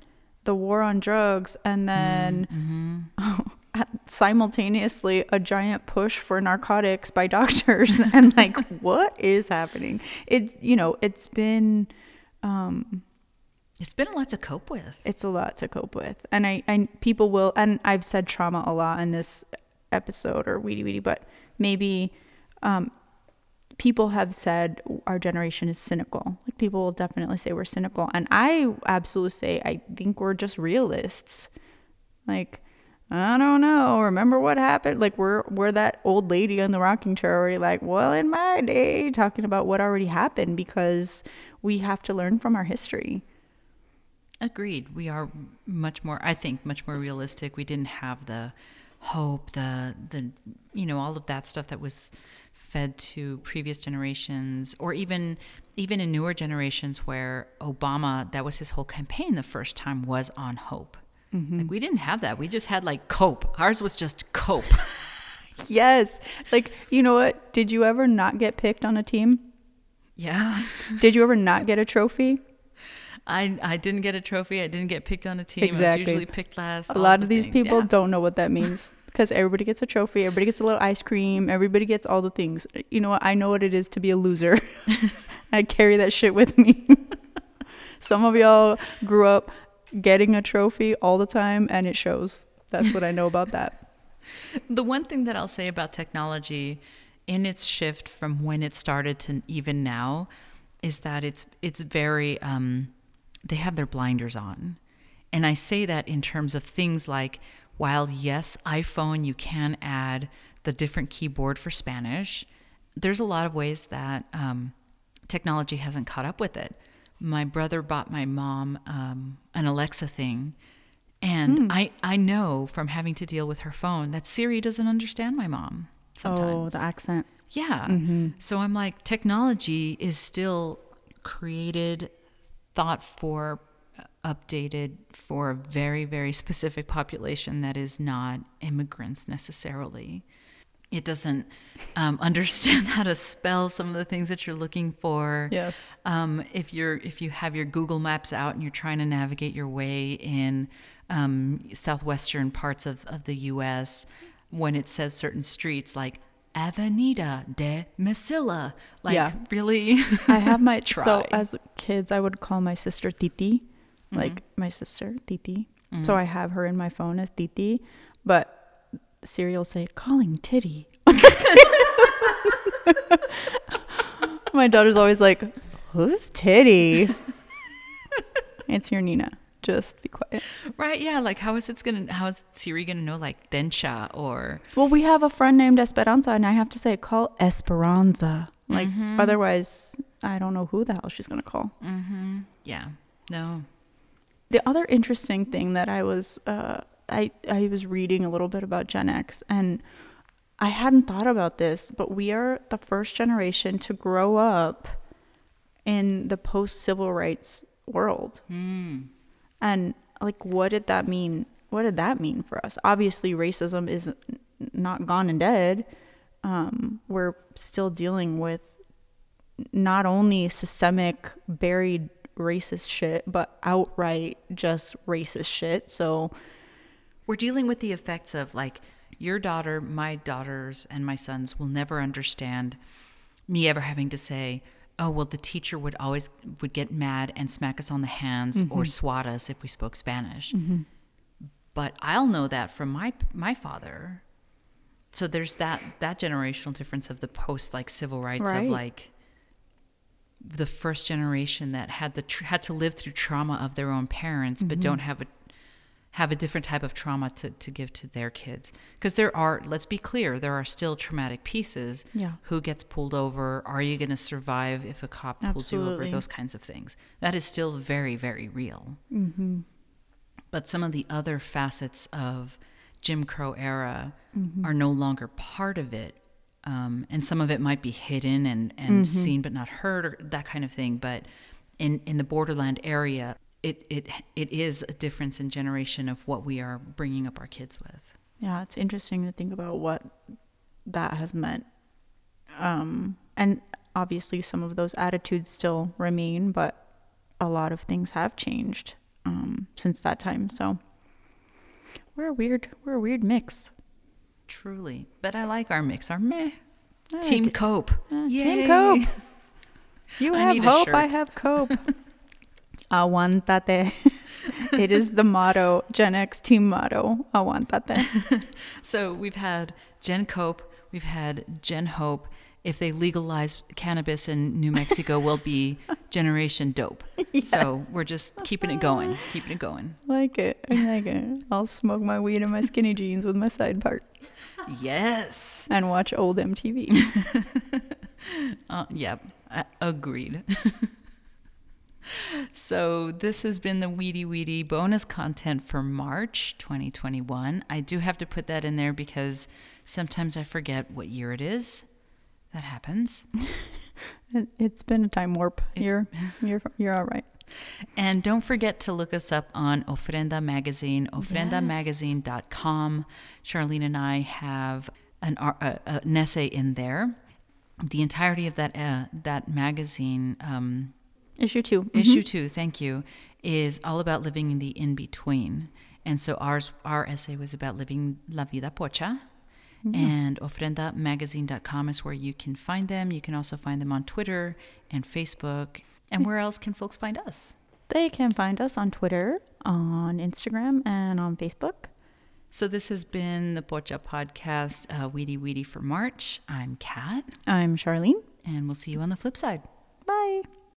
[0.44, 3.40] the war on drugs, and then mm-hmm.
[4.06, 8.00] simultaneously a giant push for narcotics by doctors.
[8.12, 10.00] and, like, what is happening?
[10.26, 11.88] It, you know, it's been,
[12.42, 13.02] um
[13.80, 15.00] It's been a lot to cope with.
[15.04, 16.24] it's a lot to cope with.
[16.32, 19.44] And I, I people will, and I've said trauma a lot in this
[19.92, 21.22] episode or weedy weedy, but
[21.58, 22.12] maybe
[22.62, 22.90] um,
[23.78, 26.38] people have said our generation is cynical.
[26.46, 30.58] Like people will definitely say we're cynical, and I absolutely say I think we're just
[30.58, 31.48] realists.
[32.28, 32.60] Like
[33.10, 34.00] I don't know.
[34.00, 35.00] Remember what happened?
[35.00, 37.36] Like we're we're that old lady on the rocking chair.
[37.36, 41.24] already like, well, in my day, talking about what already happened because
[41.60, 43.22] we have to learn from our history.
[44.40, 44.94] Agreed.
[44.94, 45.28] We are
[45.66, 47.56] much more, I think, much more realistic.
[47.56, 48.52] We didn't have the
[49.00, 50.30] hope, the the
[50.72, 52.12] you know all of that stuff that was
[52.52, 55.36] fed to previous generations, or even
[55.76, 59.34] even in newer generations where Obama, that was his whole campaign.
[59.34, 60.96] The first time was on hope.
[61.34, 61.58] Mm-hmm.
[61.58, 62.38] Like we didn't have that.
[62.38, 63.58] We just had like cope.
[63.60, 64.64] Ours was just cope.
[65.68, 66.20] Yes.
[66.52, 67.52] Like, you know what?
[67.52, 69.40] Did you ever not get picked on a team?
[70.16, 70.62] yeah.
[71.00, 72.40] Did you ever not get a trophy?
[73.26, 74.62] I I didn't get a trophy.
[74.62, 75.64] I didn't get picked on a team.
[75.64, 76.90] I was usually picked last.
[76.94, 77.52] A lot the of these things.
[77.52, 77.86] people Yeah.
[77.88, 81.02] don't know what that means because everybody gets a trophy, everybody gets a little ice
[81.02, 82.66] cream, everybody gets all the things.
[82.90, 83.22] You know what?
[83.22, 84.58] I know what it is to be a loser.
[85.52, 86.86] I carry that shit with me.
[87.98, 89.50] Some of y'all grew up
[90.00, 92.40] getting a trophy all the time and it shows.
[92.70, 93.90] That's what I know about that.
[94.68, 96.80] The one thing that I'll say about technology
[97.26, 100.28] in its shift from when it started to even now
[100.82, 102.92] is that it's it's very um,
[103.44, 104.76] they have their blinders on.
[105.32, 107.40] And I say that in terms of things like
[107.76, 110.28] while yes, iPhone you can add
[110.64, 112.44] the different keyboard for Spanish,
[112.96, 114.72] there's a lot of ways that um,
[115.28, 116.74] technology hasn't caught up with it.
[117.20, 120.54] My brother bought my mom um, an Alexa thing,
[121.22, 125.36] and I, I know from having to deal with her phone that Siri doesn't understand
[125.36, 126.74] my mom sometimes.
[126.74, 127.26] Oh, the accent.
[127.50, 127.88] Yeah.
[128.38, 130.78] So I'm like, technology is still
[131.22, 132.10] created,
[132.64, 133.60] thought for,
[133.98, 140.24] uh, updated for a very, very specific population that is not immigrants necessarily.
[140.90, 141.46] It doesn't
[141.96, 145.48] um, understand how to spell some of the things that you're looking for.
[145.52, 145.96] Yes.
[146.04, 149.54] Um, if you're if you have your Google Maps out and you're trying to navigate
[149.54, 150.68] your way in
[151.08, 154.06] um, southwestern parts of, of the U.S.,
[154.50, 156.20] when it says certain streets like
[156.56, 158.72] Avenida de Mesilla,
[159.04, 159.32] like Yeah.
[159.50, 159.92] really,
[160.28, 161.04] I have my try.
[161.04, 163.62] so as kids I would call my sister Titi,
[164.12, 165.68] like my sister Titi.
[166.02, 167.80] So I have her in my phone as Titi,
[168.24, 168.59] but
[169.24, 170.86] Siri will say calling Titty.
[174.52, 175.42] my daughter's always like,
[175.92, 177.08] "Who's Titty?"
[178.68, 179.30] it's your Nina.
[179.62, 180.42] Just be quiet.
[180.78, 180.98] right?
[181.00, 182.10] Yeah, like how is it gonna?
[182.12, 186.30] How is Siri gonna know like Dencha or Well, we have a friend named Esperanza,
[186.30, 188.48] and I have to say, call Esperanza.
[188.68, 191.72] Like, otherwise, I don't know who the hell she's gonna call.
[192.64, 192.86] yeah?
[193.30, 193.64] No,
[194.50, 198.62] The other interesting thing that I was uh, I I was reading a little bit
[198.62, 199.82] about Gen X and
[200.58, 204.88] I hadn't thought about this, but we are the first generation to grow up
[205.86, 208.40] in the post civil rights world.
[209.60, 211.46] And like what did that mean?
[211.70, 212.76] What did that mean for us?
[212.84, 214.12] Obviously racism is
[214.72, 215.86] not gone and dead.
[216.44, 218.60] Um, we're still dealing with
[219.72, 222.08] not only systemic buried
[222.38, 226.30] racist shit but outright just racist shit so
[227.30, 228.80] we're dealing with the effects of like
[229.18, 232.76] your daughter, my daughters, and my sons will never understand
[233.46, 234.64] me ever having to say,
[234.98, 236.28] "Oh, well, the teacher would always
[236.60, 238.82] would get mad and smack us on the hands or mm-hmm.
[238.82, 240.80] swat us if we spoke Spanish." Mm-hmm.
[241.72, 244.24] But I'll know that from my my father.
[245.12, 248.64] So there's that that generational difference of the post like civil rights Right.
[248.64, 249.12] of like
[250.44, 254.08] the first generation that had the tr- had to live through trauma of their own
[254.08, 254.88] parents, but mm-hmm.
[254.88, 255.26] don't have a
[256.12, 258.72] have a different type of trauma to, to give to their kids.
[258.94, 262.04] Because there are, let's be clear, there are still traumatic pieces.
[262.14, 262.32] Yeah.
[262.42, 263.62] Who gets pulled over?
[263.64, 266.06] Are you going to survive if a cop pulls you over?
[266.06, 266.96] Those kinds of things.
[267.20, 268.96] That is still very, very real.
[269.08, 269.60] Hmm.
[270.50, 272.58] But some of the other facets of
[273.00, 274.12] Jim Crow era
[274.64, 276.16] are no longer part of it.
[276.64, 280.18] Um, and some of it might be hidden and, and seen but not heard or
[280.20, 280.96] that kind of thing.
[280.96, 281.22] But
[281.78, 286.44] in, in the borderland area, it, it, it is a difference in generation of what
[286.44, 288.14] we are bringing up our kids with.
[288.38, 290.02] Yeah, it's interesting to think about what
[290.86, 291.66] that has meant.
[292.58, 293.60] Um, and
[293.94, 296.86] obviously, some of those attitudes still remain, but
[297.40, 298.94] a lot of things have changed
[299.26, 300.48] um, since that time.
[300.48, 300.78] So
[302.16, 303.70] we're a weird, we're a weird mix.
[304.48, 305.06] Truly.
[305.22, 306.50] But I like our mix, our meh.
[307.20, 307.54] Team like.
[307.54, 307.90] Cope.
[308.10, 308.44] Uh, Yay.
[308.44, 309.08] Team Cope.
[310.18, 310.88] You have a hope.
[310.88, 311.72] I have cope.
[312.90, 313.92] Aguantate.
[314.72, 317.18] it is the motto, Gen X team motto.
[317.34, 318.44] Aguantate.
[318.82, 320.62] So we've had Gen Cope,
[320.92, 322.26] we've had Gen Hope.
[322.62, 325.78] If they legalize cannabis in New Mexico, we'll be
[326.10, 327.02] Generation Dope.
[327.44, 329.94] So we're just keeping it going, keeping it going.
[330.06, 330.62] like it.
[330.70, 331.24] I like it.
[331.50, 334.02] I'll smoke my weed in my skinny jeans with my side part
[334.78, 335.68] Yes.
[335.70, 336.92] and watch old MTV.
[338.68, 339.24] Uh, yep.
[339.50, 340.42] Uh, agreed.
[342.52, 347.64] so this has been the Weedy Weedy bonus content for March 2021.
[347.68, 349.48] I do have to put that in there because
[349.84, 351.84] sometimes I forget what year it is.
[352.52, 353.26] That happens.
[354.32, 355.60] It, it's been a time warp.
[355.74, 356.06] It's- You're
[356.42, 357.24] you're you're all right.
[357.96, 363.06] And don't forget to look us up on Ofrenda Magazine, ofrendamagazine.com.
[363.44, 364.88] Charlene and I have
[365.20, 367.14] an, uh, an essay in there.
[367.82, 370.94] The entirety of that uh, that magazine, um,
[371.40, 371.96] Issue 2 Mhm.
[372.00, 373.02] issue two, thank you,
[373.42, 375.68] is all about living in the in between.
[376.04, 379.20] And so ours, our essay was about living la vida pocha.
[379.94, 383.10] And ofrenda ofrendamagazine.com is where you can find them.
[383.10, 384.54] You can also find them on Twitter
[384.90, 385.80] and Facebook.
[386.10, 387.54] And where else can folks find us?
[387.88, 391.86] They can find us on Twitter, on Instagram, and on Facebook.
[392.50, 396.42] So this has been the Pocha Podcast, uh, Weedy Weedy for March.
[396.46, 398.22] I'm Kat, I'm Charlene.
[398.44, 399.62] and we'll see you on the flip side.